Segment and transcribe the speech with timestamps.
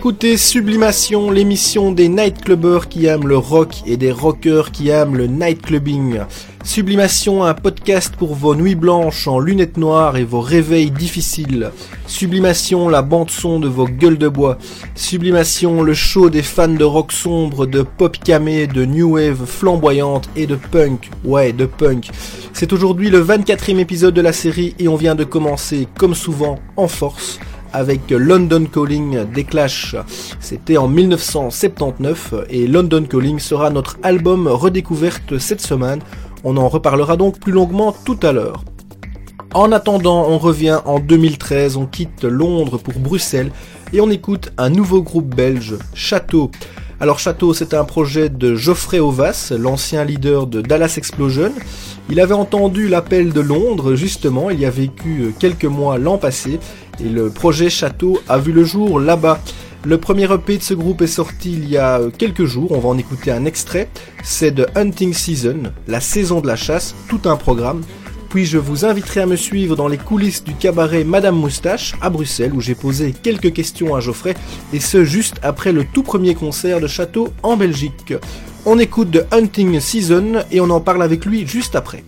[0.00, 5.26] écoutez Sublimation, l'émission des nightclubbers qui aiment le rock et des rockers qui aiment le
[5.26, 6.20] nightclubbing.
[6.64, 11.70] Sublimation, un podcast pour vos nuits blanches en lunettes noires et vos réveils difficiles.
[12.06, 14.56] Sublimation, la bande son de vos gueules de bois.
[14.94, 20.30] Sublimation, le show des fans de rock sombre, de pop camé, de new wave flamboyante
[20.34, 21.10] et de punk.
[21.26, 22.08] Ouais, de punk.
[22.54, 26.58] C'est aujourd'hui le 24e épisode de la série et on vient de commencer, comme souvent,
[26.78, 27.38] en force
[27.72, 29.96] avec London Calling des Clash.
[30.40, 36.00] C'était en 1979 et London Calling sera notre album redécouverte cette semaine.
[36.44, 38.64] On en reparlera donc plus longuement tout à l'heure.
[39.52, 43.50] En attendant, on revient en 2013, on quitte Londres pour Bruxelles
[43.92, 46.52] et on écoute un nouveau groupe belge, Château.
[47.00, 51.50] Alors Château, c'est un projet de Geoffrey Ovas, l'ancien leader de Dallas Explosion.
[52.10, 56.60] Il avait entendu l'appel de Londres, justement, il y a vécu quelques mois l'an passé,
[57.04, 59.40] et le projet Château a vu le jour là-bas.
[59.84, 62.88] Le premier EP de ce groupe est sorti il y a quelques jours, on va
[62.90, 63.88] en écouter un extrait.
[64.22, 67.82] C'est de Hunting Season, la saison de la chasse, tout un programme.
[68.28, 72.10] Puis je vous inviterai à me suivre dans les coulisses du cabaret Madame Moustache à
[72.10, 74.34] Bruxelles où j'ai posé quelques questions à Geoffrey
[74.72, 78.14] et ce juste après le tout premier concert de Château en Belgique.
[78.66, 82.04] On écoute de Hunting Season et on en parle avec lui juste après.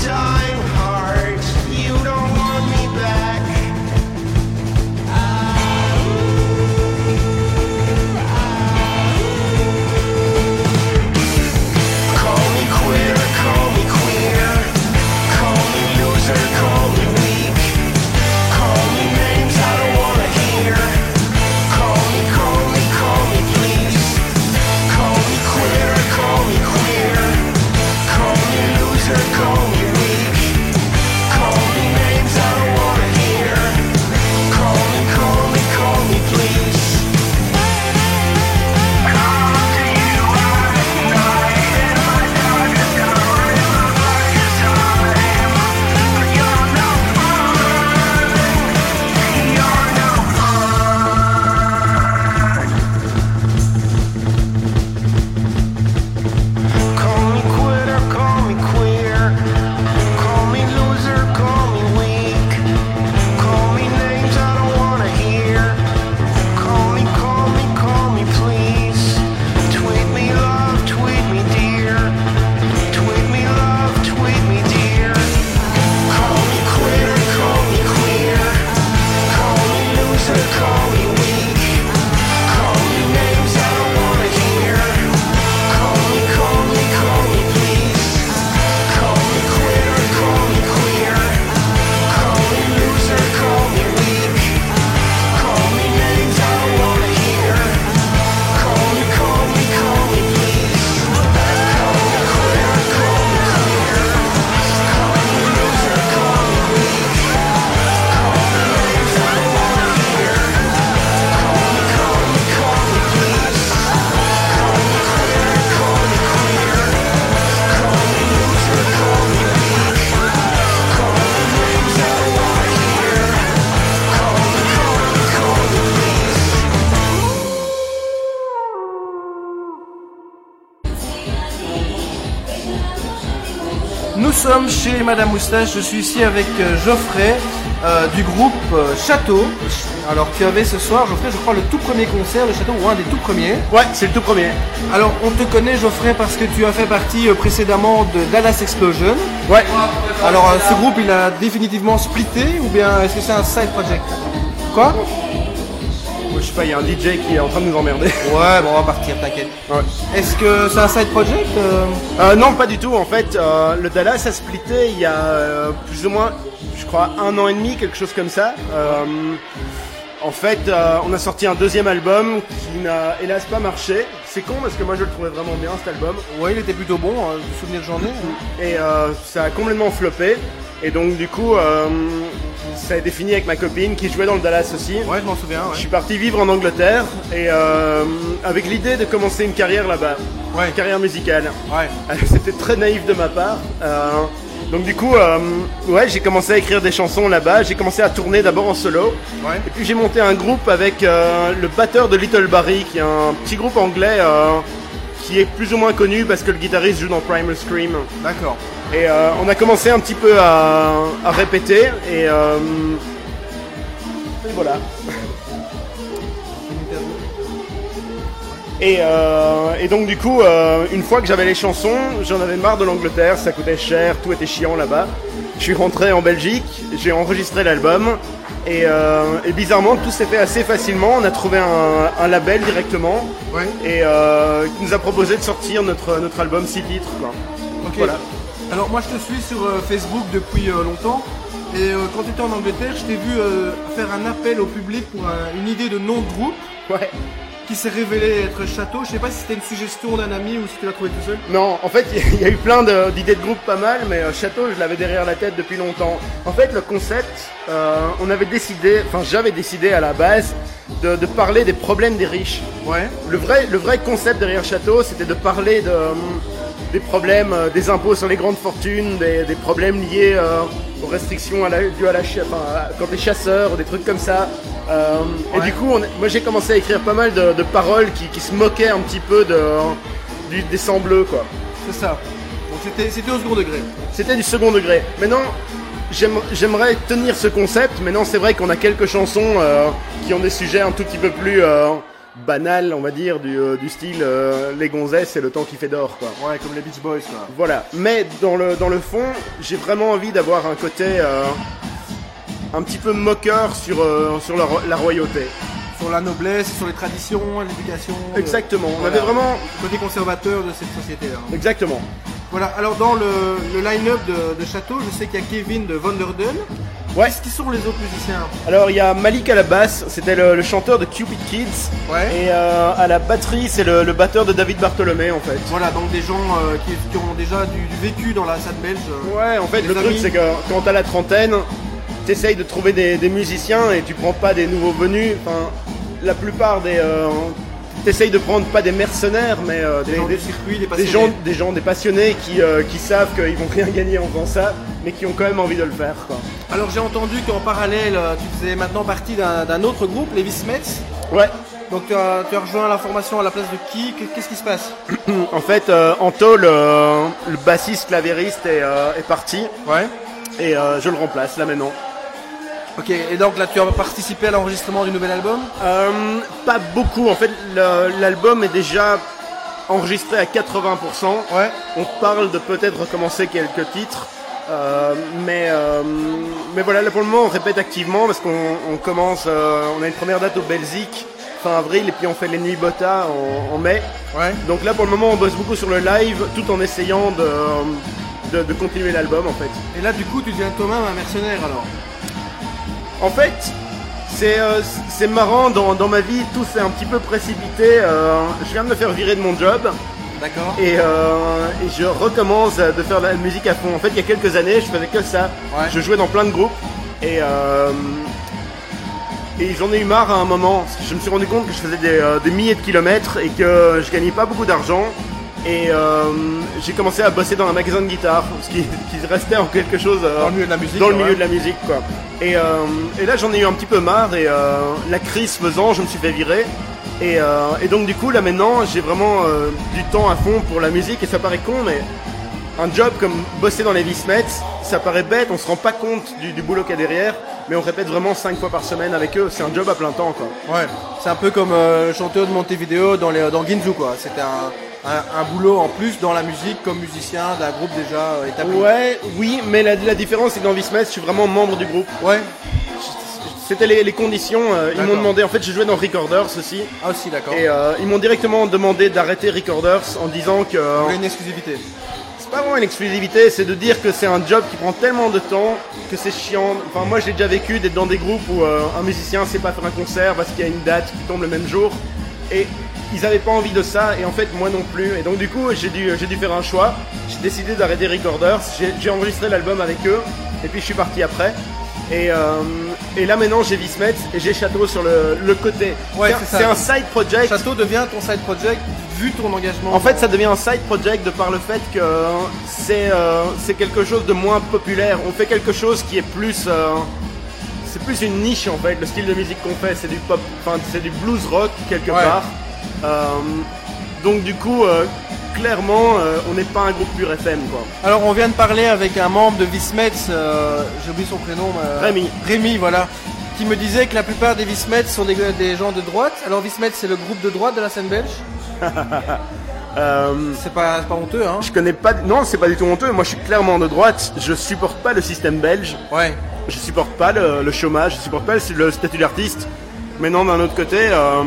[0.00, 0.67] time.
[134.38, 137.36] Sommes chez Madame Moustache, je suis ici avec euh, Geoffrey
[137.84, 139.44] euh, du groupe euh, Château.
[140.08, 142.88] Alors tu avais ce soir, Geoffrey, je crois le tout premier concert de Château, ou
[142.88, 143.54] un des tout premiers.
[143.72, 144.50] Ouais, c'est le tout premier.
[144.94, 148.58] Alors on te connaît Geoffrey parce que tu as fait partie euh, précédemment de Dallas
[148.62, 149.16] Explosion.
[149.50, 149.64] Ouais.
[150.24, 154.04] Alors ce groupe il a définitivement splitté ou bien est-ce que c'est un side project?
[154.72, 154.94] Quoi?
[156.40, 158.06] Je sais pas, il y a un DJ qui est en train de nous emmerder.
[158.06, 159.48] Ouais, bon on va partir, t'inquiète.
[159.68, 159.80] Ouais.
[160.14, 161.84] Est-ce que c'est un side project euh
[162.20, 162.94] Euh, non, pas du tout.
[162.94, 166.32] En fait, euh, le Dallas a splitté il y a euh, plus ou moins,
[166.76, 168.54] je crois, un an et demi, quelque chose comme ça.
[170.20, 170.58] En fait,
[171.06, 174.04] on a sorti un deuxième album qui n'a hélas pas marché.
[174.26, 176.16] C'est con parce que moi je le trouvais vraiment bien cet album.
[176.40, 178.64] Ouais, il était plutôt bon, du souvenir j'en ai.
[178.64, 180.36] Et euh, ça a complètement floppé.
[180.82, 181.54] Et donc du coup,
[182.76, 184.94] ça a été fini avec ma copine qui jouait dans le Dallas aussi.
[185.06, 188.04] Ouais, je m'en souviens, Je suis parti vivre en Angleterre et euh,
[188.44, 190.16] avec l'idée de commencer une carrière là-bas,
[190.56, 190.68] Ouais.
[190.68, 191.50] une carrière musicale.
[191.70, 191.88] Ouais.
[192.26, 193.58] C'était très naïf de ma part.
[193.82, 194.10] Euh,
[194.70, 195.38] donc du coup, euh,
[195.88, 197.62] ouais, j'ai commencé à écrire des chansons là-bas.
[197.62, 199.14] J'ai commencé à tourner d'abord en solo.
[199.44, 199.56] Ouais.
[199.66, 203.34] Et puis j'ai monté un groupe avec le batteur de Little Barry, qui est un
[203.44, 204.18] petit groupe anglais
[205.22, 207.90] qui est plus ou moins connu parce que le guitariste joue dans Primal Scream.
[208.22, 208.56] D'accord.
[208.94, 210.92] Et euh, on a commencé un petit peu à,
[211.24, 212.56] à répéter et, euh,
[214.48, 214.76] et voilà.
[218.80, 220.40] Et, euh, et donc du coup,
[220.92, 224.32] une fois que j'avais les chansons, j'en avais marre de l'Angleterre, ça coûtait cher, tout
[224.32, 225.06] était chiant là-bas.
[225.58, 228.16] Je suis rentré en Belgique, j'ai enregistré l'album
[228.68, 228.84] et,
[229.44, 231.16] et bizarrement tout s'est fait assez facilement.
[231.20, 233.66] On a trouvé un, un label directement Ouais.
[233.84, 234.02] et
[234.78, 237.08] qui nous a proposé de sortir notre, notre album 6 titres.
[237.20, 237.32] quoi.
[237.96, 238.14] Voilà.
[238.72, 241.22] Alors moi je te suis sur euh, Facebook depuis euh, longtemps
[241.74, 243.34] et euh, quand tu étais en Angleterre je t'ai vu
[243.96, 246.54] faire un appel au public pour un- une idée de nom de groupe
[246.90, 247.10] Ouais.
[247.66, 249.00] qui s'est révélé être Château.
[249.04, 251.26] Je sais pas si c'était une suggestion d'un ami ou si tu l'as trouvé tout
[251.26, 251.36] seul.
[251.50, 254.62] Non, en fait, il y a eu plein d'idées de groupe pas mal, mais Château,
[254.74, 256.18] je l'avais derrière la tête depuis longtemps.
[256.46, 257.28] En fait, le concept,
[257.68, 260.54] euh, on avait décidé, enfin j'avais décidé à la base
[261.02, 262.62] de, de parler des problèmes des riches.
[262.86, 263.06] Ouais.
[263.28, 265.92] Le vrai, le vrai concept derrière Château, c'était de parler de,
[266.92, 270.62] des problèmes, euh, des impôts sur les grandes fortunes, des, des problèmes liés euh,
[271.02, 274.18] aux restrictions à la, dues à la enfin, à- quand t'es chasseur, des trucs comme
[274.18, 274.48] ça.
[274.90, 275.18] Euh,
[275.56, 278.24] Et du coup, on- moi j'ai commencé à écrire pas mal de, de paroles qui,
[278.28, 279.60] qui se moquaient un petit peu de,
[280.50, 281.44] du, des sangs bleus, quoi.
[281.86, 282.18] C'est ça.
[282.70, 283.80] Donc c'était c'était au second degré.
[284.12, 285.02] C'était du second degré.
[285.20, 285.42] Maintenant,
[286.10, 288.00] j'aime- j'aimerais tenir ce concept.
[288.00, 289.88] Maintenant, c'est vrai qu'on a quelques chansons euh,
[290.26, 291.90] qui ont des sujets un tout petit peu plus euh,
[292.46, 295.76] banals, on va dire, du, euh, du style euh, les gonzesses et le temps qui
[295.76, 296.28] fait d'or, quoi.
[296.48, 297.46] Ouais, comme les Beach Boys quoi.
[297.56, 297.84] Voilà.
[297.92, 299.24] Mais dans le, dans le fond,
[299.60, 301.44] j'ai vraiment envie d'avoir un côté euh,
[302.74, 303.96] un petit peu moqueur sur,
[304.42, 305.46] sur la, ro- la royauté.
[306.00, 308.14] Sur la noblesse, sur les traditions, l'éducation.
[308.34, 308.88] le- Exactement.
[308.88, 309.16] On Voilà.
[309.16, 309.58] avait vraiment.
[309.82, 311.38] Côté conservateur de cette société-là.
[311.52, 312.00] Exactement.
[312.50, 313.26] Voilà, alors dans le,
[313.74, 316.54] le line-up de, de Château, je sais qu'il y a Kevin de Vanderden.
[317.18, 317.28] Ouais.
[317.42, 320.54] Qui sont les autres musiciens Alors, il y a Malik à la basse, c'était le,
[320.54, 321.90] le chanteur de Cupid Kids.
[322.08, 322.26] Ouais.
[322.32, 325.58] Et euh, à la batterie, c'est le, le batteur de David Bartholomé, en fait.
[325.66, 328.76] Voilà, donc des gens euh, qui, qui ont déjà du, du vécu dans la scène
[328.82, 328.98] belge.
[329.10, 329.36] euh.
[329.36, 330.38] Ouais, en fait, le truc, c'est que
[330.70, 331.54] quand t'as la trentaine,
[332.24, 335.32] t'essayes de trouver des, des musiciens et tu prends pas des nouveaux venus.
[335.44, 335.70] Enfin,
[336.22, 336.98] la plupart des.
[336.98, 337.28] Euh,
[338.08, 341.06] t'essayes de prendre pas des mercenaires, mais euh, Des des, gens des- du circuit, des
[341.06, 344.46] gens, des gens, des passionnés qui, euh, qui savent qu'ils vont rien gagner en faisant
[344.46, 344.72] ça,
[345.04, 346.14] mais qui ont quand même envie de le faire.
[346.26, 346.36] Quoi.
[346.72, 350.80] Alors j'ai entendu qu'en parallèle, euh, tu faisais maintenant partie d'un autre groupe, les Smets.
[351.32, 351.50] Ouais,
[351.90, 354.14] Donc tu as, tu as rejoint la formation à la place de qui?
[354.34, 354.90] Qu'est-ce qui se passe?
[355.52, 358.80] En fait, euh, Anto, le, le bassiste clavériste, est,
[359.18, 360.06] est parti Ouais.
[360.58, 361.92] et je le remplace là maintenant.
[362.98, 367.28] Ok, et donc là tu as participé à l'enregistrement du nouvel album Euh, pas beaucoup.
[367.28, 367.50] En fait,
[368.20, 369.18] l'album est déjà
[369.88, 371.26] enregistré à 80%.
[371.52, 371.70] Ouais.
[371.96, 374.26] On parle de peut-être recommencer quelques titres.
[374.70, 375.14] Euh,
[375.46, 376.02] mais, euh,
[376.74, 380.06] mais voilà, là pour le moment on répète activement parce qu'on on commence, on a
[380.06, 381.24] une première date au Belgique
[381.62, 384.02] fin avril et puis on fait les nuits Bota en, en mai.
[384.36, 384.52] Ouais.
[384.66, 387.48] Donc là pour le moment on bosse beaucoup sur le live tout en essayant de,
[388.58, 389.70] de, de continuer l'album en fait.
[389.98, 391.84] Et là du coup tu deviens toi-même un mercenaire alors?
[393.20, 393.72] En fait,
[394.34, 397.98] c'est euh, c'est marrant, dans, dans ma vie, tout s'est un petit peu précipité.
[397.98, 399.90] euh, je viens de me faire virer de mon job
[400.40, 403.92] D'accord et, euh, et je recommence de faire de la musique à fond.
[403.94, 405.50] En fait, il y a quelques années, je faisais que ça.
[405.76, 405.86] Ouais.
[405.92, 406.70] Je jouais dans plein de groupes
[407.22, 407.40] et,
[409.60, 410.84] et j'en ai eu marre à un moment.
[410.84, 413.38] parce que Je me suis rendu compte que je faisais des, des milliers de kilomètres
[413.38, 415.06] et que je gagnais pas beaucoup d'argent.
[415.68, 416.24] Et euh,
[416.80, 419.98] j'ai commencé à bosser dans un magasin de guitare, ce qui, qui restait en quelque
[419.98, 421.22] chose euh, Dans le milieu de la musique, dans le ouais.
[421.24, 421.96] milieu de la musique, quoi.
[422.40, 422.62] Et, euh,
[423.20, 424.46] et là, j'en ai eu un petit peu marre et
[425.10, 426.64] la crise faisant, je me suis fait virer.
[427.20, 427.38] Et,
[427.82, 429.42] et donc du coup, là maintenant, j'ai vraiment
[429.92, 432.00] du temps à fond pour la musique et ça paraît con, mais
[432.78, 434.44] un job comme bosser dans les Vismets,
[434.84, 437.34] ça paraît bête, on se rend pas compte du, du boulot qu'il y a derrière,
[437.68, 440.12] mais on répète vraiment 5 fois par semaine avec eux, c'est un job à plein
[440.12, 440.46] temps quoi.
[440.72, 440.86] Ouais.
[441.20, 444.14] C'est un peu comme euh, chanteur de Montevideo dans, les, dans Ginzu, quoi.
[444.16, 444.70] C'était un,
[445.08, 448.76] un, un boulot en plus dans la musique comme musicien d'un groupe déjà euh, établi.
[448.76, 451.86] Ouais, oui, mais la, la différence c'est que dans Vismets, je suis vraiment membre du
[451.86, 452.08] groupe.
[452.22, 452.40] Ouais.
[453.66, 456.80] C'était les, les conditions, euh, ils m'ont demandé, en fait j'ai joué dans Recorders aussi,
[457.04, 457.52] Ah aussi, d'accord.
[457.52, 460.78] et euh, ils m'ont directement demandé d'arrêter Recorders en disant que...
[461.04, 461.76] Voulez une exclusivité.
[462.38, 465.28] C'est pas vraiment une exclusivité, c'est de dire que c'est un job qui prend tellement
[465.28, 465.76] de temps
[466.10, 466.76] que c'est chiant.
[466.86, 469.72] Enfin, moi j'ai déjà vécu d'être dans des groupes où euh, un musicien sait pas
[469.72, 471.92] faire un concert parce qu'il y a une date qui tombe le même jour.
[472.50, 472.66] Et
[473.14, 475.18] ils avaient pas envie de ça, et en fait moi non plus.
[475.18, 476.94] Et donc du coup j'ai dû, j'ai dû faire un choix.
[477.28, 478.60] J'ai décidé d'arrêter Recorders,
[479.00, 480.20] j'ai, enregistré l'album avec eux,
[480.64, 481.54] et puis je suis parti après.
[482.10, 482.62] Et, euh,
[483.18, 485.92] et là maintenant j'ai Vismet et j'ai Château sur le, le côté.
[486.16, 487.48] Ouais, c'est, un side project.
[487.48, 488.80] Château devient ton side project
[489.18, 489.94] vu ton engagement.
[489.94, 492.28] En fait, ça devient un side project de par le fait que euh,
[492.66, 495.18] c'est euh, c'est quelque chose de moins populaire.
[495.28, 496.94] On fait quelque chose qui est plus euh,
[497.84, 498.96] c'est plus une niche en fait.
[499.00, 502.10] Le style de musique qu'on fait, c'est du pop, enfin c'est du blues rock quelque
[502.10, 502.22] Ouais.
[502.22, 502.44] part.
[503.04, 503.26] Euh,
[504.24, 505.04] donc du coup, euh,
[505.54, 507.80] clairement, euh, on n'est pas un groupe pur FM quoi.
[508.04, 511.70] Alors on vient de parler avec un membre de Vismets, euh, j'ai oublié son prénom.
[511.84, 512.28] euh, Rémi.
[512.46, 513.06] Rémi, voilà.
[513.56, 516.34] Qui me disait que la plupart des Vismets sont des, des gens de droite.
[516.46, 518.30] Alors Vismets c'est le groupe de droite de la scène belge.
[520.62, 523.10] C'est pas, honteux, hein je connais pas, non, c'est pas du tout honteux.
[523.10, 524.32] Moi, je suis clairement de droite.
[524.38, 525.96] Je supporte pas le système belge.
[526.12, 526.34] Ouais.
[526.68, 529.66] Je supporte pas le, le chômage, je supporte pas le, le statut d'artiste.
[530.20, 531.42] Mais non, d'un autre côté, euh,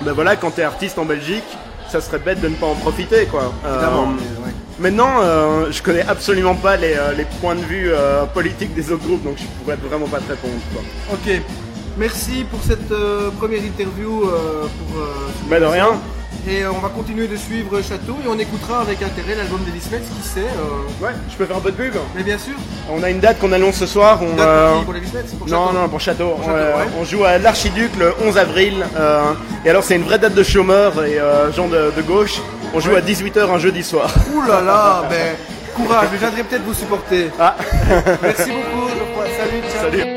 [0.00, 1.44] ben voilà, quand t'es artiste en Belgique,
[1.88, 3.52] ça serait bête de ne pas en profiter, quoi.
[3.64, 4.06] Euh, Évidemment.
[4.08, 4.54] mais ouais.
[4.78, 7.90] maintenant, euh, je connais absolument pas les, euh, les points de vue
[8.34, 10.82] politiques des autres groupes, donc je pourrais vraiment pas te répondre, quoi.
[11.12, 11.40] Ok.
[11.98, 12.88] Merci pour cette
[13.38, 14.20] première interview.
[14.20, 15.02] pour,
[15.48, 15.92] Ben de rien.
[16.48, 19.72] Et euh, on va continuer de suivre Château et on écoutera avec intérêt l'album des
[19.72, 20.40] Vismets, qui sait.
[20.40, 21.94] euh, Ouais, je peux faire un peu de pub.
[22.14, 22.54] Mais bien sûr.
[22.88, 24.20] On a une date qu'on annonce ce soir.
[24.22, 26.30] On, Date euh, pour Pour les Vismets pour Non, Château non, pour Château.
[26.30, 26.84] Pour Château, Euh, ouais.
[27.00, 28.86] On joue à l'Archiduc le 11 avril.
[28.96, 29.32] euh,
[29.64, 32.40] et alors, c'est une vraie date de chômeur et euh, gens de, de gauche.
[32.74, 32.98] On joue Ouais.
[32.98, 34.14] à 18h un jeudi soir.
[34.32, 35.34] Ouh là là, ben
[35.74, 37.28] courage, je viendrai peut-être vous supporter.
[37.40, 37.56] Ah.
[38.22, 38.88] Merci beaucoup.
[39.36, 39.90] Salut, ciao.
[39.90, 40.15] Salut.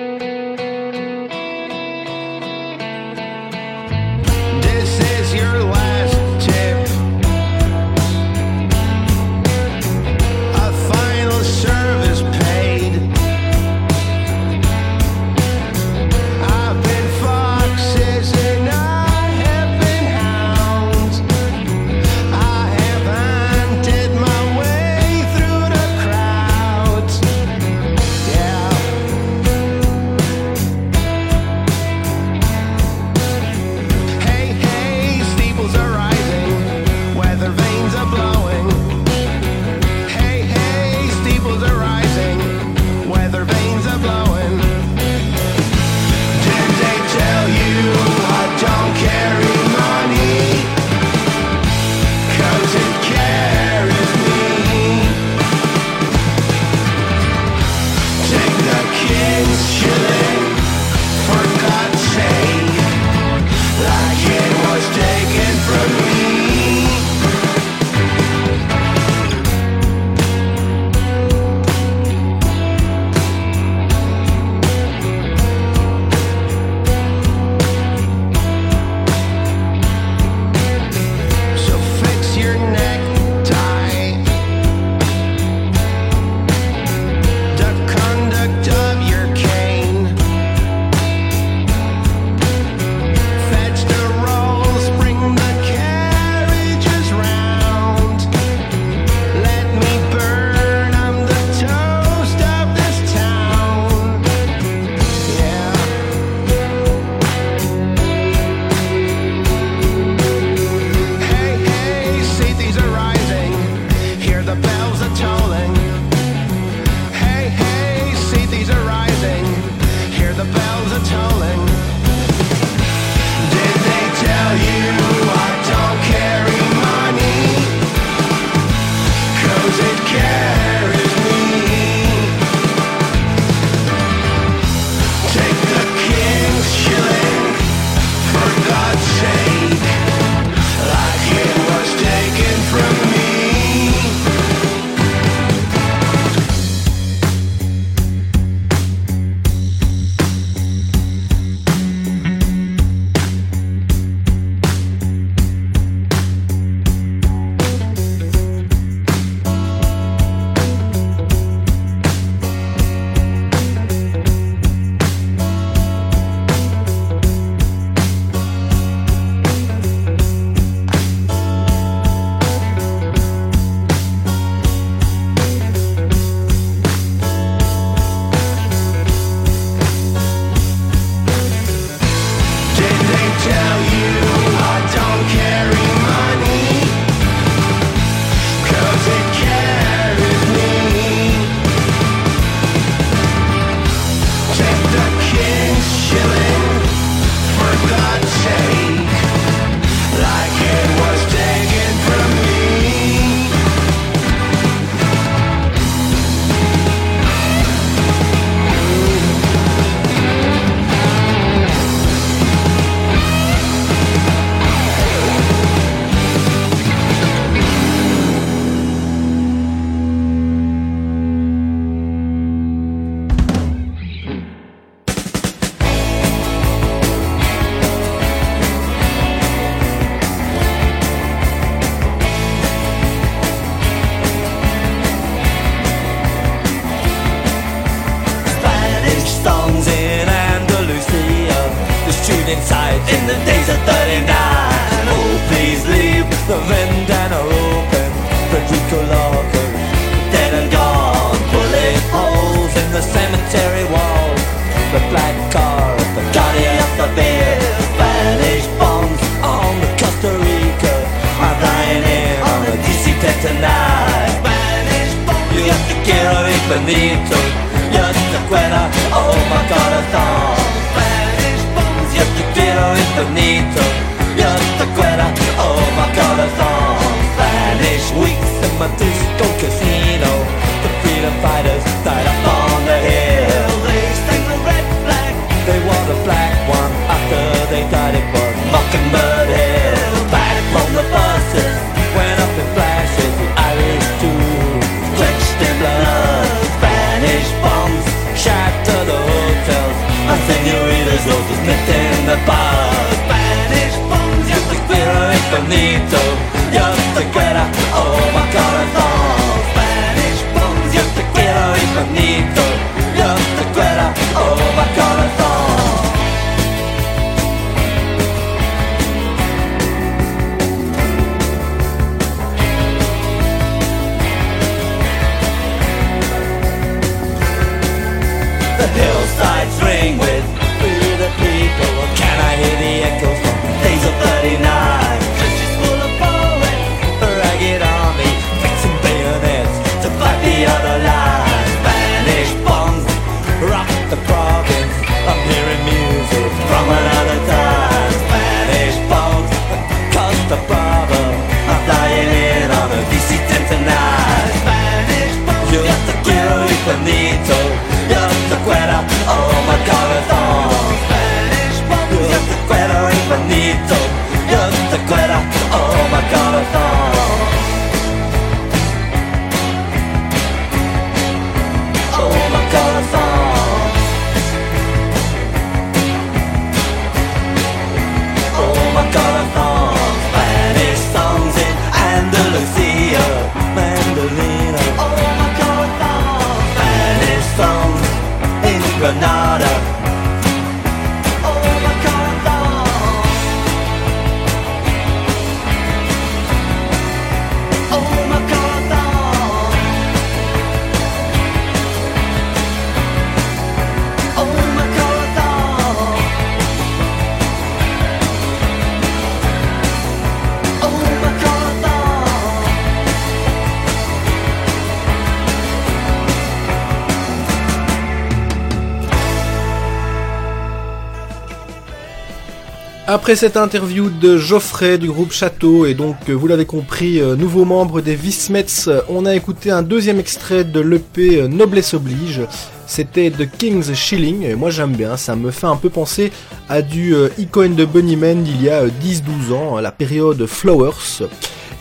[423.19, 427.35] Après cette interview de Geoffrey du groupe Château et donc euh, vous l'avez compris, euh,
[427.35, 432.39] nouveau membre des Vismets, euh, on a écouté un deuxième extrait de l'EP Noblesse Oblige.
[432.87, 436.31] C'était The King's Shilling et moi j'aime bien, ça me fait un peu penser
[436.69, 441.27] à du Ico and the Bunnymen d'il y a euh, 10-12 ans, la période Flowers.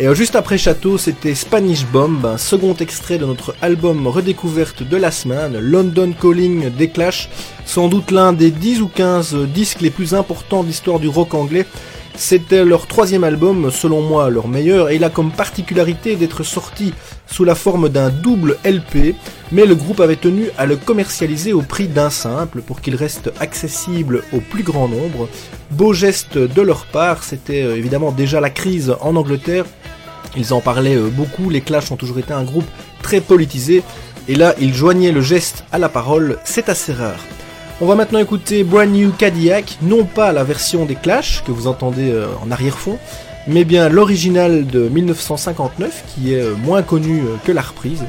[0.01, 4.85] Et euh, juste après Château, c'était Spanish Bomb, un second extrait de notre album redécouverte
[4.85, 7.29] de la semaine, London Calling des Clash,
[7.65, 11.35] sans doute l'un des 10 ou 15 disques les plus importants de l'histoire du rock
[11.35, 11.67] anglais.
[12.15, 16.93] C'était leur troisième album, selon moi leur meilleur, et il a comme particularité d'être sorti
[17.27, 19.15] sous la forme d'un double LP,
[19.53, 23.33] mais le groupe avait tenu à le commercialiser au prix d'un simple pour qu'il reste
[23.39, 25.29] accessible au plus grand nombre.
[25.71, 29.65] Beau geste de leur part, c'était euh, évidemment déjà la crise en Angleterre,
[30.37, 32.67] ils en parlaient euh, beaucoup, les Clash ont toujours été un groupe
[33.03, 33.83] très politisé,
[34.29, 37.19] et là ils joignaient le geste à la parole, c'est assez rare.
[37.81, 41.67] On va maintenant écouter Brand New Cadillac, non pas la version des Clash que vous
[41.67, 42.99] entendez euh, en arrière-fond,
[43.47, 48.05] mais bien l'original de 1959 qui est euh, moins connu que la reprise.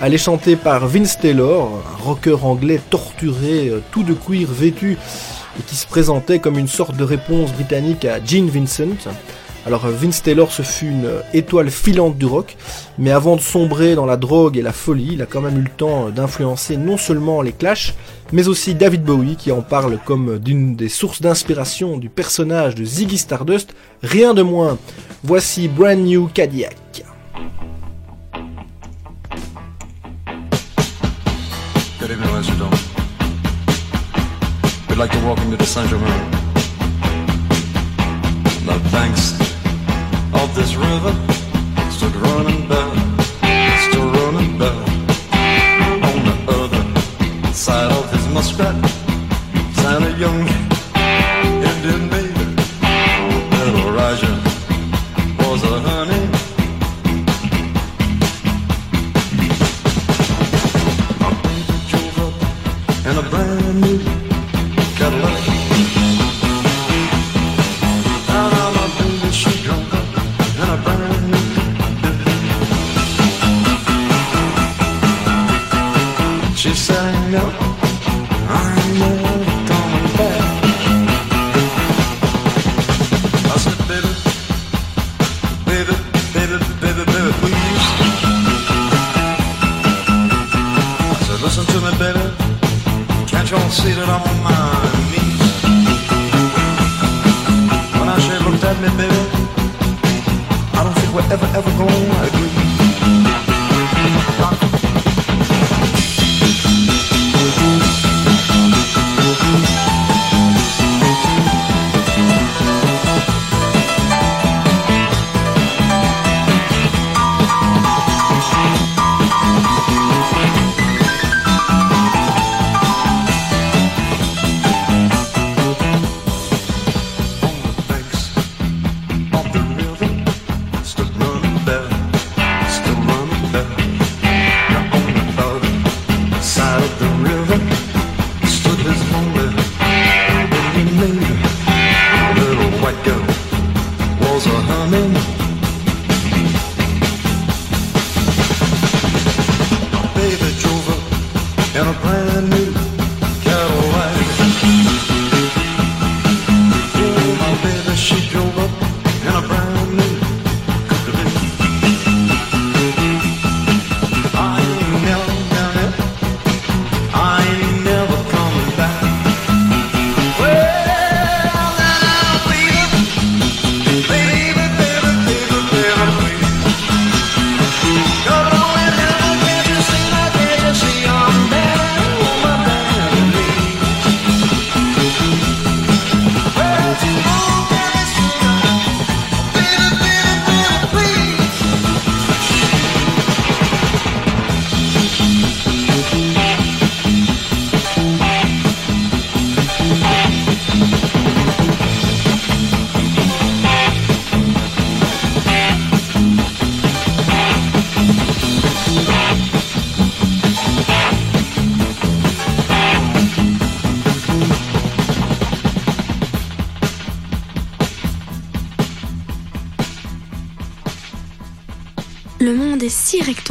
[0.00, 4.98] Elle est chantée par Vince Taylor, un rocker anglais torturé, tout de cuir vêtu
[5.58, 8.96] et qui se présentait comme une sorte de réponse britannique à Gene Vincent.
[9.66, 12.56] Alors euh, Vince Taylor ce fut une euh, étoile filante du rock,
[12.98, 15.62] mais avant de sombrer dans la drogue et la folie, il a quand même eu
[15.62, 17.94] le temps euh, d'influencer non seulement les Clash,
[18.32, 22.84] mais aussi David Bowie qui en parle comme d'une des sources d'inspiration du personnage de
[22.84, 23.74] Ziggy Stardust,
[24.04, 24.78] rien de moins.
[25.24, 26.76] Voici Brand New Cadillac.
[40.42, 41.14] Of this river.
[41.90, 42.92] Stood running back,
[43.88, 44.76] still running back
[46.08, 48.76] On the other side of his muskrat
[49.76, 50.65] sat a young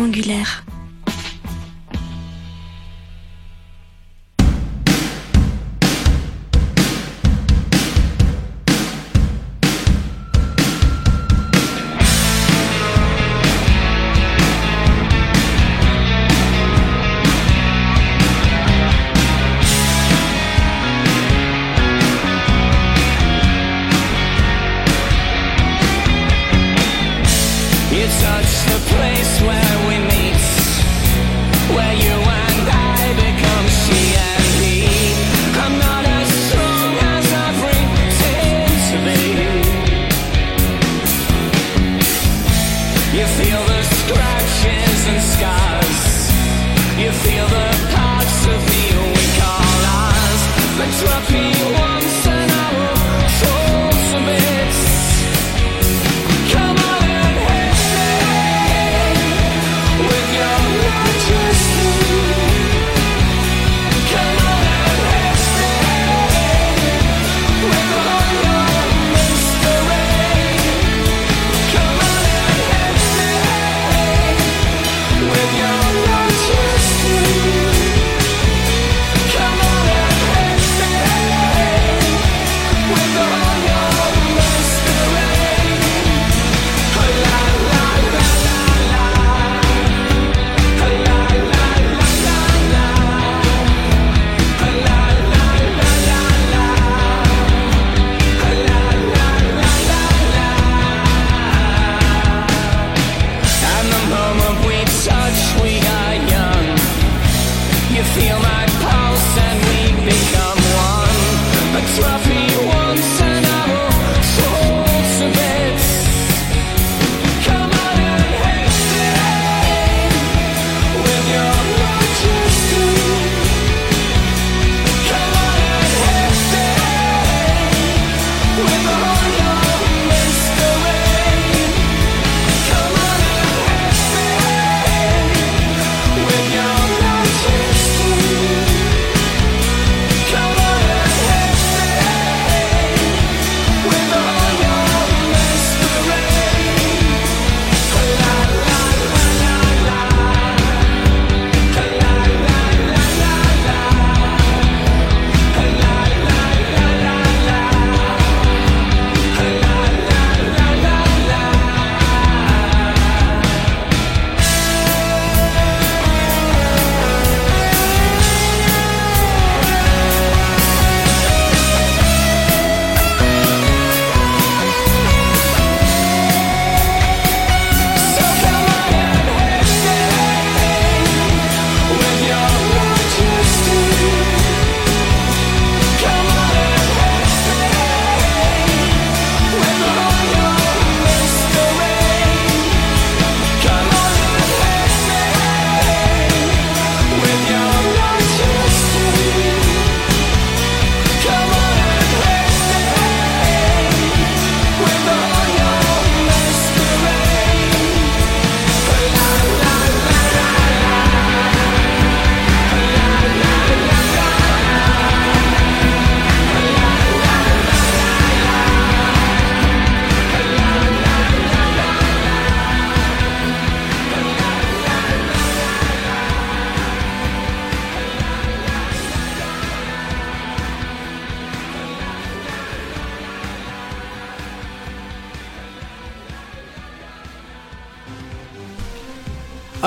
[0.05, 0.64] rectangulaire.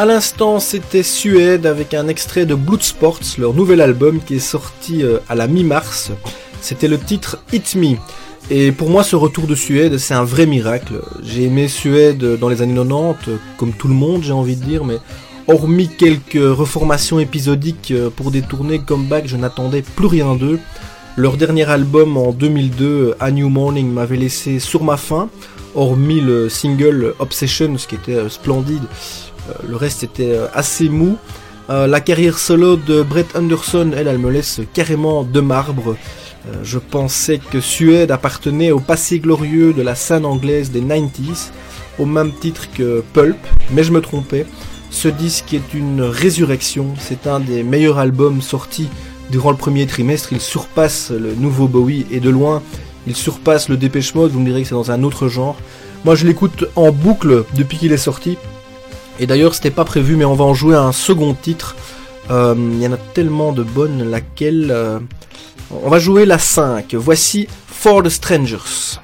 [0.09, 5.19] L'instant, c'était Suède avec un extrait de Bloodsports, leur nouvel album qui est sorti euh,
[5.29, 6.13] à la mi-mars.
[6.63, 7.97] C'était le titre Hit Me.
[8.51, 11.03] Et pour moi, ce retour de Suède, c'est un vrai miracle.
[11.23, 14.83] J'ai aimé Suède dans les années 90, comme tout le monde, j'ai envie de dire,
[14.83, 14.97] mais
[15.47, 20.59] hormis quelques reformations épisodiques euh, pour des tournées comeback, je n'attendais plus rien d'eux.
[21.17, 25.29] Leur dernier album en 2002, A New Morning, m'avait laissé sur ma faim,
[25.75, 28.85] hormis le single Obsession, ce qui était euh, splendide.
[29.49, 31.17] Euh, le reste était euh, assez mou.
[31.71, 35.97] Euh, la carrière solo de Brett Anderson, elle, elle me laisse carrément de marbre.
[36.63, 41.51] Je pensais que Suède appartenait au passé glorieux de la scène anglaise des 90s,
[41.99, 43.37] au même titre que Pulp,
[43.71, 44.47] mais je me trompais.
[44.89, 48.89] Ce disque est une résurrection, c'est un des meilleurs albums sortis
[49.31, 52.63] durant le premier trimestre, il surpasse le nouveau Bowie et de loin,
[53.07, 55.57] il surpasse le Dépêche Mode, vous me direz que c'est dans un autre genre.
[56.05, 58.39] Moi je l'écoute en boucle depuis qu'il est sorti,
[59.19, 61.77] et d'ailleurs c'était pas prévu mais on va en jouer un second titre.
[62.31, 64.69] Euh, Il y en a tellement de bonnes, laquelle...
[64.71, 64.99] euh,
[65.71, 68.99] On va jouer la 5, voici For the Strangers.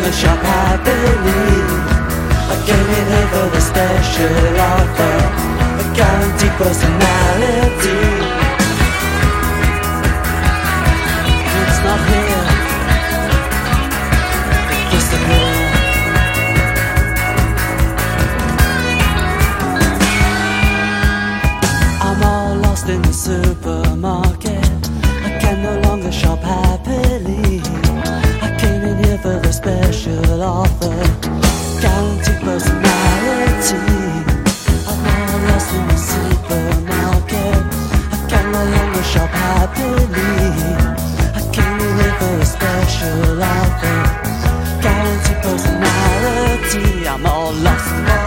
[0.00, 1.60] Longer shop happily.
[2.48, 5.16] I came in here for the special offer,
[5.80, 8.00] a guaranteed personality.
[11.62, 12.46] It's not here.
[14.74, 15.72] It disappeared.
[22.06, 24.80] I'm all lost in the supermarket.
[25.26, 27.59] I can no longer shop happily.
[29.10, 30.98] I came in here for the special offer,
[31.80, 33.76] guaranteed personality.
[34.86, 37.58] I'm all lost in the supermarket.
[38.12, 40.30] I can no longer shop happily.
[41.34, 43.98] I came in here for a special offer,
[44.80, 47.08] guaranteed personality.
[47.08, 47.88] I'm all lost.
[47.88, 48.19] I'm all lost.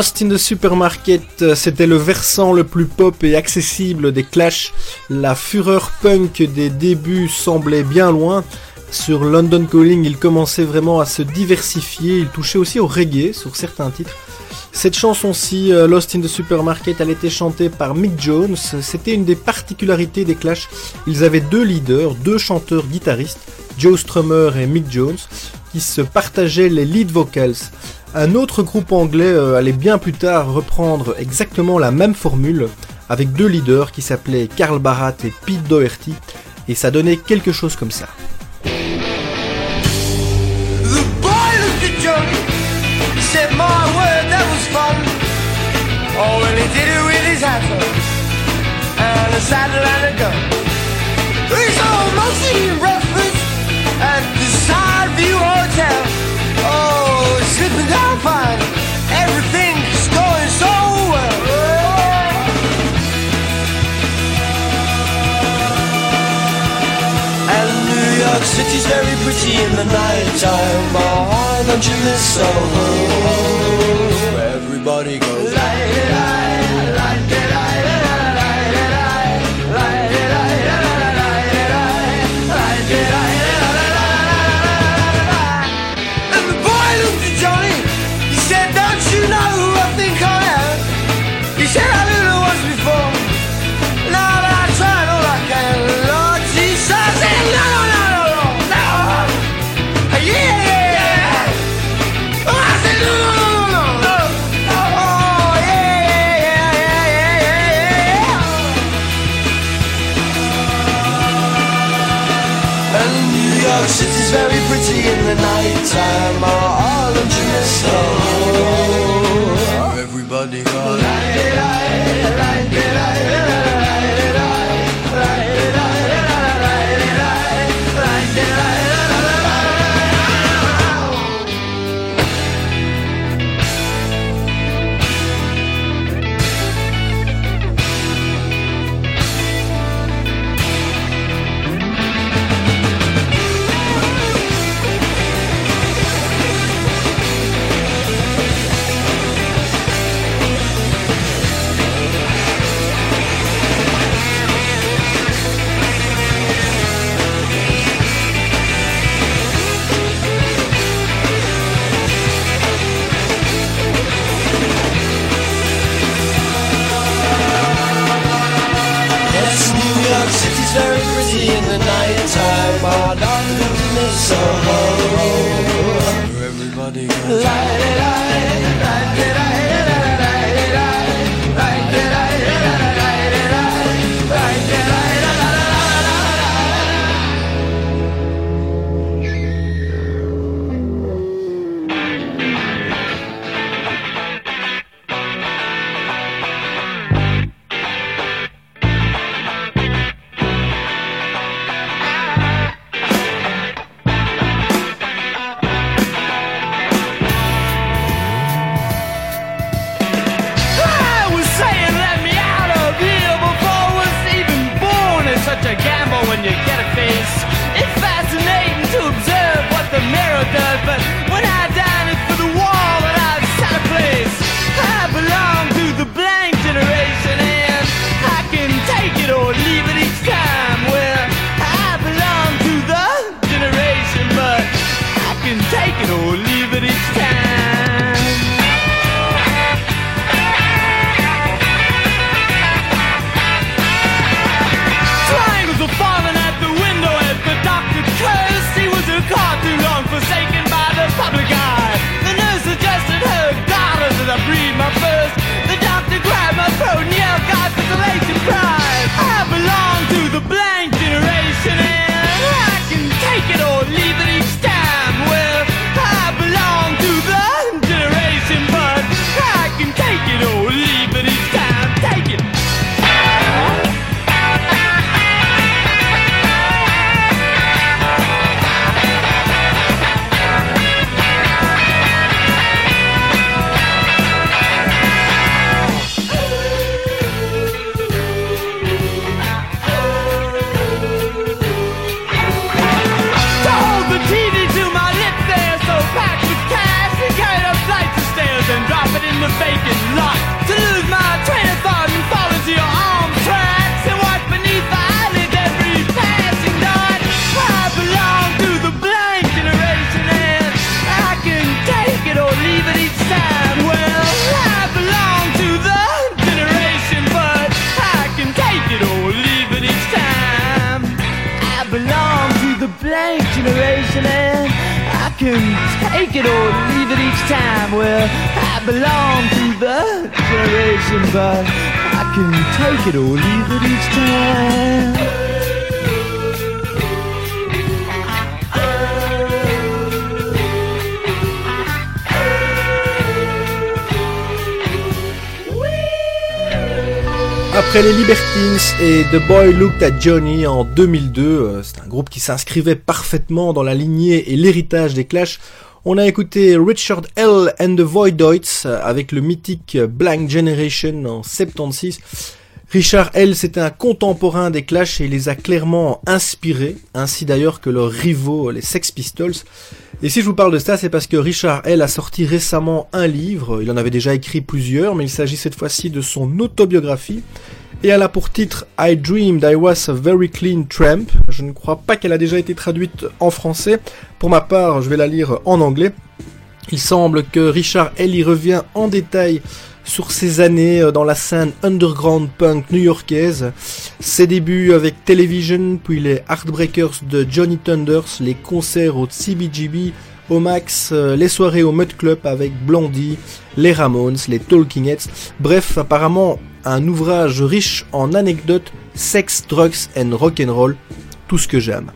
[0.00, 4.72] Lost in the Supermarket, euh, c'était le versant le plus pop et accessible des Clash.
[5.10, 8.42] La fureur punk des débuts semblait bien loin.
[8.90, 12.16] Sur London Calling, il commençait vraiment à se diversifier.
[12.16, 14.16] Il touchait aussi au reggae sur certains titres.
[14.72, 18.56] Cette chanson-ci, euh, Lost in the Supermarket, elle était chantée par Mick Jones.
[18.56, 20.70] C'était une des particularités des Clash.
[21.06, 23.40] Ils avaient deux leaders, deux chanteurs guitaristes,
[23.76, 25.18] Joe Strummer et Mick Jones,
[25.72, 27.68] qui se partageaient les lead vocals.
[28.14, 32.68] Un autre groupe anglais euh, allait bien plus tard reprendre exactement la même formule
[33.08, 36.14] avec deux leaders qui s'appelaient Carl Barat et Pete Doherty
[36.66, 38.08] et ça donnait quelque chose comme ça.
[57.56, 58.60] Slipping down fine.
[59.24, 60.72] Everything's going so
[61.12, 61.38] well.
[67.56, 70.84] And New York City's very pretty in the night time.
[70.94, 72.88] But why don't you miss Soho?
[74.56, 75.52] Everybody goes.
[75.52, 76.39] And
[115.90, 117.50] time are all that you.
[120.02, 121.29] Everybody got
[347.76, 352.28] Après les Libertines et The Boy Looked at Johnny en 2002, euh, c'est un groupe
[352.28, 355.58] qui s'inscrivait parfaitement dans la lignée et l'héritage des Clash.
[356.06, 357.74] On a écouté Richard L.
[357.78, 362.20] and the Voidoids euh, avec le mythique Blank Generation en 76.
[362.90, 363.54] Richard L.
[363.54, 368.10] c'était un contemporain des Clash et il les a clairement inspirés, ainsi d'ailleurs que leurs
[368.10, 369.52] rivaux, les Sex Pistols.
[370.22, 372.00] Et si je vous parle de ça, c'est parce que Richard L.
[372.00, 375.74] a sorti récemment un livre, il en avait déjà écrit plusieurs, mais il s'agit cette
[375.74, 377.42] fois-ci de son autobiographie.
[378.02, 381.26] Et elle a pour titre I Dreamed I Was a Very Clean Tramp.
[381.50, 384.00] Je ne crois pas qu'elle a déjà été traduite en français.
[384.38, 386.12] Pour ma part, je vais la lire en anglais.
[386.90, 389.60] Il semble que Richard y revient en détail
[390.02, 393.72] sur ses années euh, dans la scène underground punk new-yorkaise,
[394.18, 400.12] ses débuts avec Television, puis les Heartbreakers de Johnny Thunders, les concerts au CBGB,
[400.48, 403.36] au Max, euh, les soirées au Mud Club avec Blondie,
[403.76, 405.28] les Ramones, les Talking Heads,
[405.60, 410.96] bref, apparemment un ouvrage riche en anecdotes, sex, drugs and rock'n'roll,
[411.48, 412.12] tout ce que j'aime.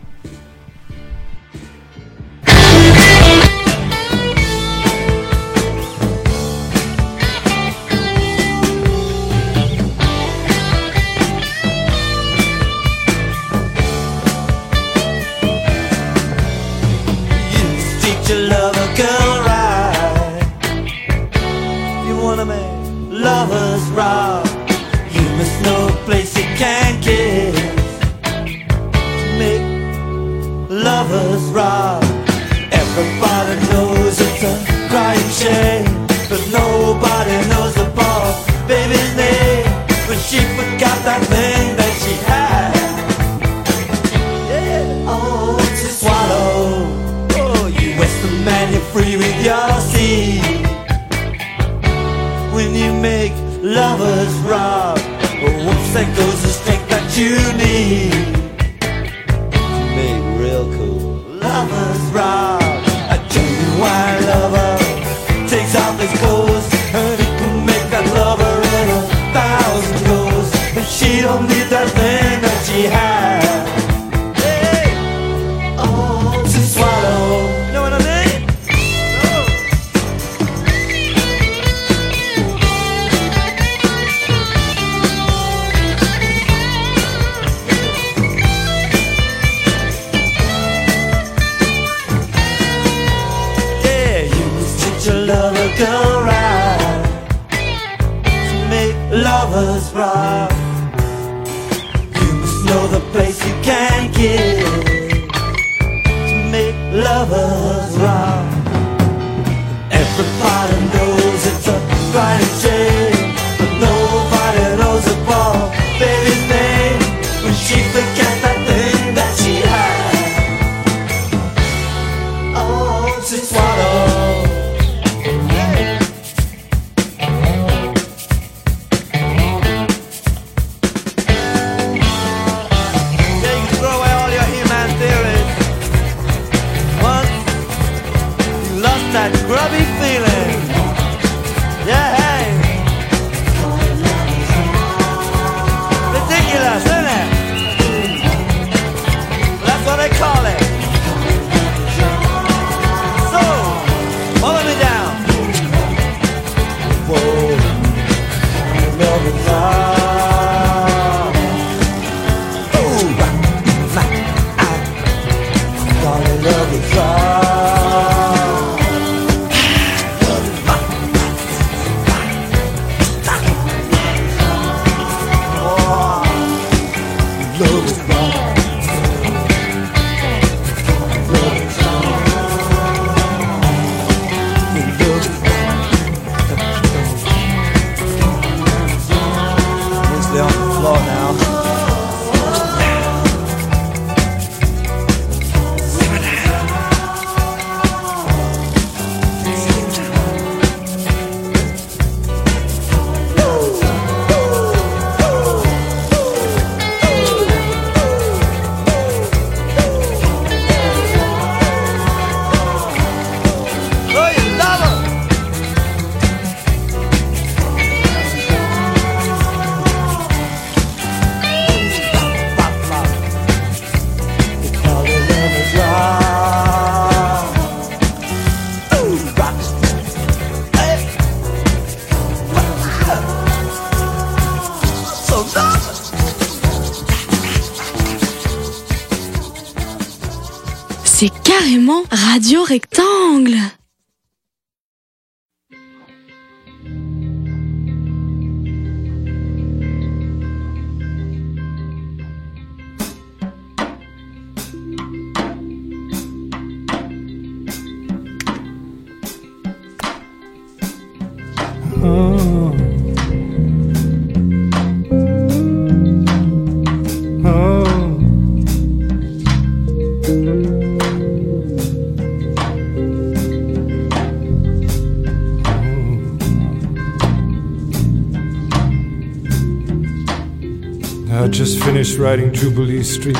[282.04, 283.34] finished writing Jubilee Street,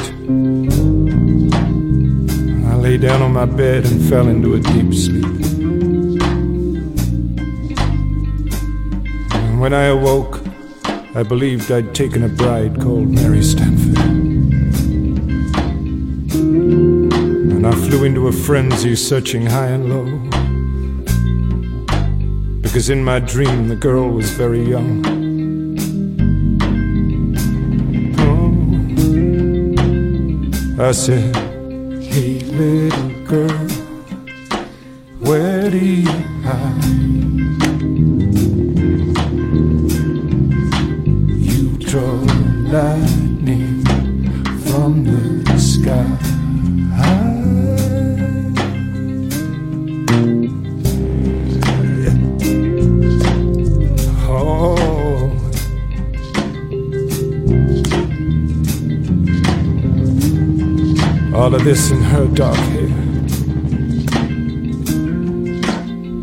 [2.65, 5.27] I lay down on my bed and fell into a deep sleep.
[9.35, 10.41] And when I awoke,
[11.15, 13.99] I believed I'd taken a bride called Mary Stanford.
[17.53, 20.07] And I flew into a frenzy searching high and low.
[22.63, 25.24] Because in my dream, the girl was very young.
[30.85, 31.35] I said,
[32.03, 33.69] Hey, little girl,
[35.21, 36.11] where do you
[36.45, 36.85] hide?
[41.41, 42.21] You draw
[42.69, 43.83] lightning
[44.67, 46.34] from the sky.
[61.45, 62.87] All of this in her dark hair.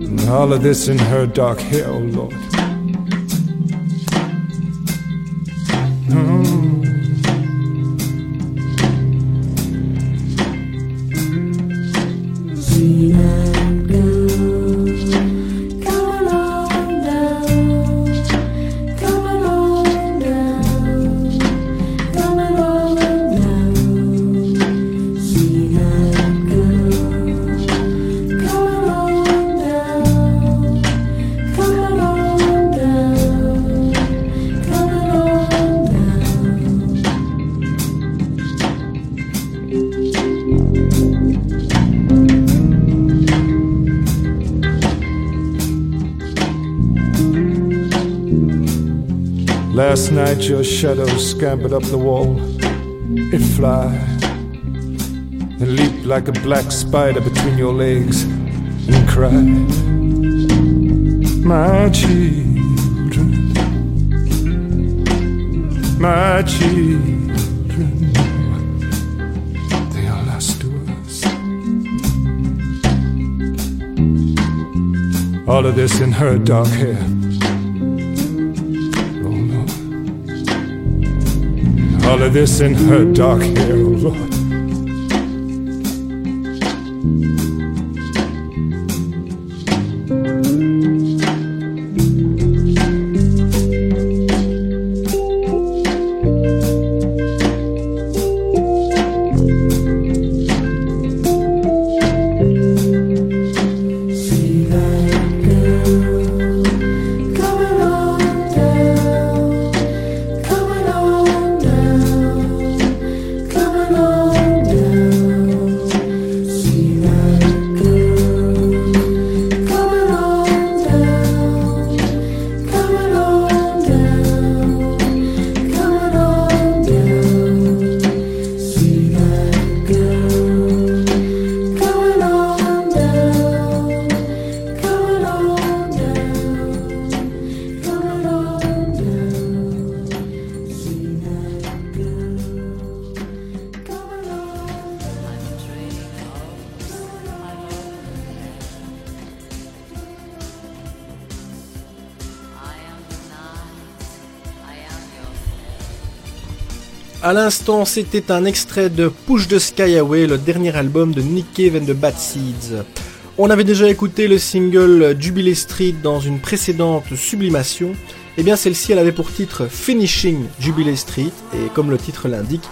[0.08, 2.51] And All of this in her dark hair, oh Lord.
[50.26, 52.38] Night your shadow scampered up the wall.
[53.36, 53.88] It fly
[55.60, 58.24] and leaped like a black spider between your legs
[58.94, 59.72] and cried.
[61.44, 63.32] My children,
[66.00, 67.34] my children,
[69.94, 71.26] they are lost to us.
[75.48, 77.21] All of this in her dark hair.
[82.32, 84.41] This in her dark hair, oh Lord.
[157.32, 161.46] À l'instant, c'était un extrait de Push the Sky Away, le dernier album de Nick
[161.54, 162.84] Cave and the Bad Seeds.
[163.38, 167.94] On avait déjà écouté le single Jubilee Street dans une précédente sublimation.
[168.38, 172.68] Et bien celle-ci, elle avait pour titre Finishing Jubilee Street, et comme le titre l'indique,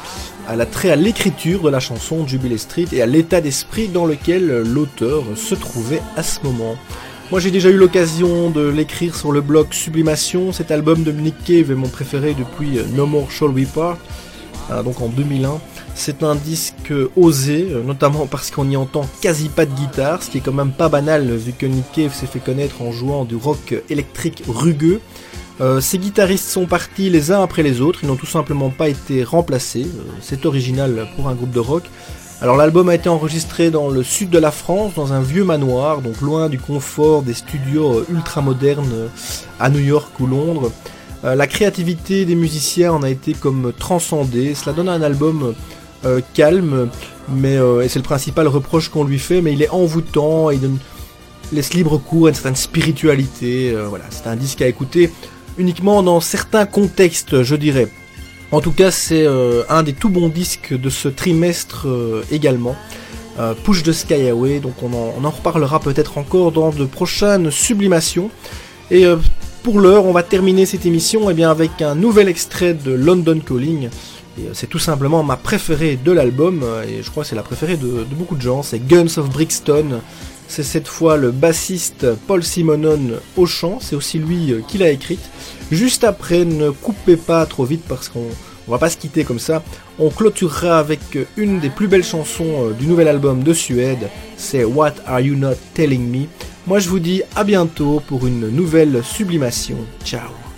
[0.51, 4.05] elle a trait à l'écriture de la chanson Jubilee Street et à l'état d'esprit dans
[4.05, 6.75] lequel l'auteur se trouvait à ce moment.
[7.31, 11.35] Moi j'ai déjà eu l'occasion de l'écrire sur le blog Sublimation, cet album de Nick
[11.45, 13.97] Cave est mon préféré depuis No More Shall We Part,
[14.83, 15.59] donc en 2001.
[15.95, 20.29] C'est un disque osé, euh, notamment parce qu'on n'y entend quasi pas de guitare, ce
[20.29, 23.25] qui est quand même pas banal vu que Nick Cave s'est fait connaître en jouant
[23.25, 25.01] du rock électrique rugueux.
[25.61, 28.87] Euh, ces guitaristes sont partis les uns après les autres, ils n'ont tout simplement pas
[28.87, 31.83] été remplacés, euh, c'est original pour un groupe de rock.
[32.41, 36.01] Alors l'album a été enregistré dans le sud de la France, dans un vieux manoir,
[36.01, 39.09] donc loin du confort des studios ultra modernes
[39.59, 40.71] à New York ou Londres.
[41.25, 45.53] Euh, la créativité des musiciens en a été comme transcendée, cela donne un album
[46.05, 46.89] euh, calme,
[47.27, 50.61] mais euh, et c'est le principal reproche qu'on lui fait, mais il est envoûtant, il
[51.51, 55.11] laisse libre cours à une certaine spiritualité, voilà, c'est un disque à écouter
[55.57, 57.89] uniquement dans certains contextes, je dirais.
[58.51, 59.27] En tout cas, c'est
[59.67, 61.87] un des tout bons disques de ce trimestre
[62.31, 62.75] également.
[63.63, 64.29] Push the Sky
[64.61, 68.29] donc on en, reparlera peut-être encore dans de prochaines sublimations.
[69.63, 73.39] Pour l'heure, on va terminer cette émission eh bien, avec un nouvel extrait de London
[73.39, 73.89] Calling.
[74.39, 77.43] Euh, c'est tout simplement ma préférée de l'album, euh, et je crois que c'est la
[77.43, 80.01] préférée de, beaucoup de gens, c'est Guns of Brixton.
[80.47, 84.89] C'est cette fois le bassiste Paul Simonon au chant, c'est aussi lui euh, qui l'a
[84.89, 85.29] écrite.
[85.71, 88.25] Juste après, ne coupez pas trop vite parce qu'on
[88.67, 89.63] on va pas se quitter comme ça.
[89.97, 90.99] On clôturera avec
[91.37, 95.55] une des plus belles chansons du nouvel album de Suède, c'est What Are You Not
[95.73, 96.27] Telling Me?
[96.69, 99.77] Moi je vous dis à bientôt pour une nouvelle sublimation.
[100.05, 100.48] Ciao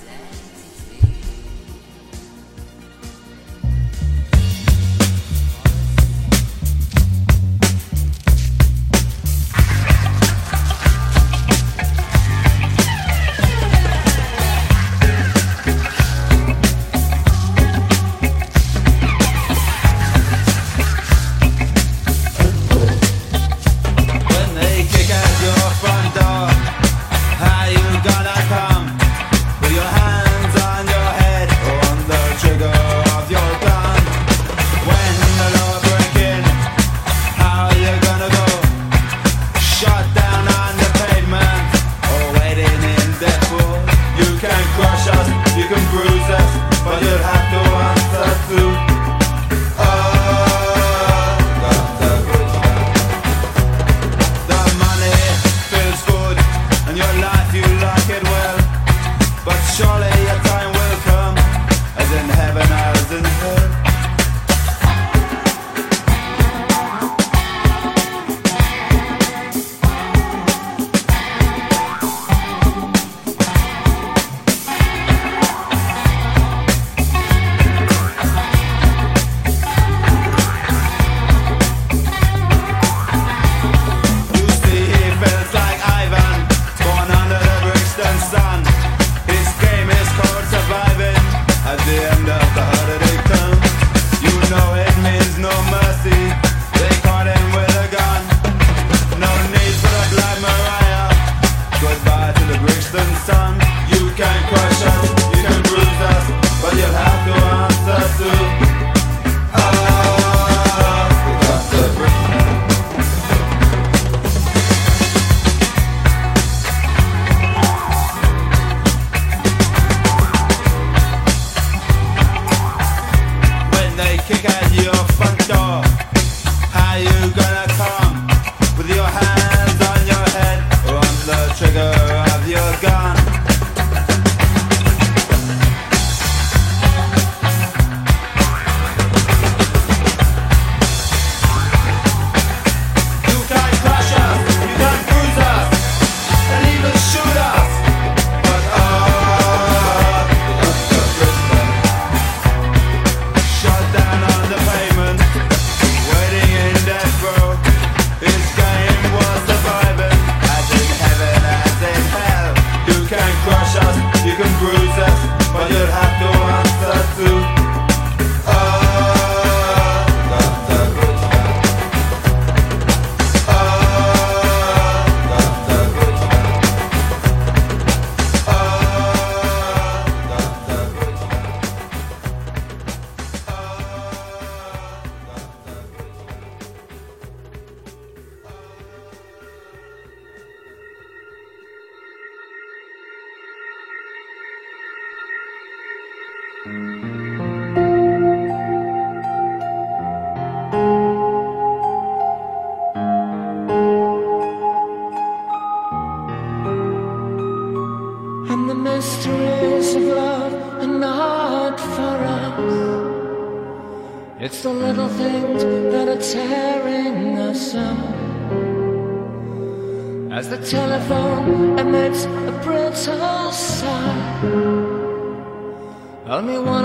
[226.41, 226.80] Tell me one.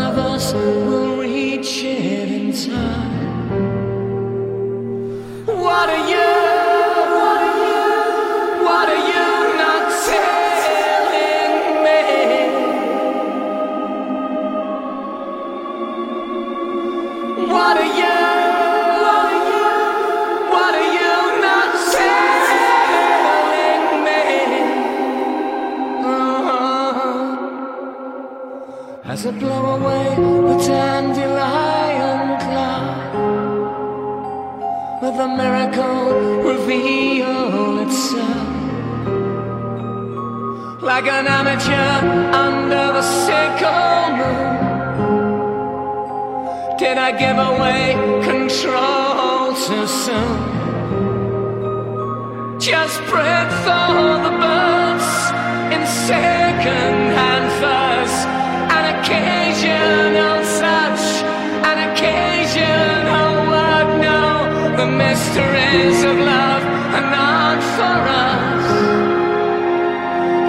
[47.07, 47.95] I give away
[48.25, 50.39] control too soon?
[52.59, 55.11] Just breathe for the birds
[55.71, 58.15] in second-hand furs,
[58.75, 61.07] an occasional touch,
[61.71, 63.89] an occasional word.
[64.03, 64.23] No,
[64.77, 66.65] the mysteries of love
[66.97, 68.67] are not for us.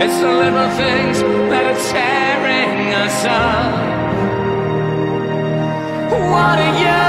[0.04, 1.18] It's the little things
[1.52, 3.97] that are tearing us up.
[6.10, 7.07] What a year.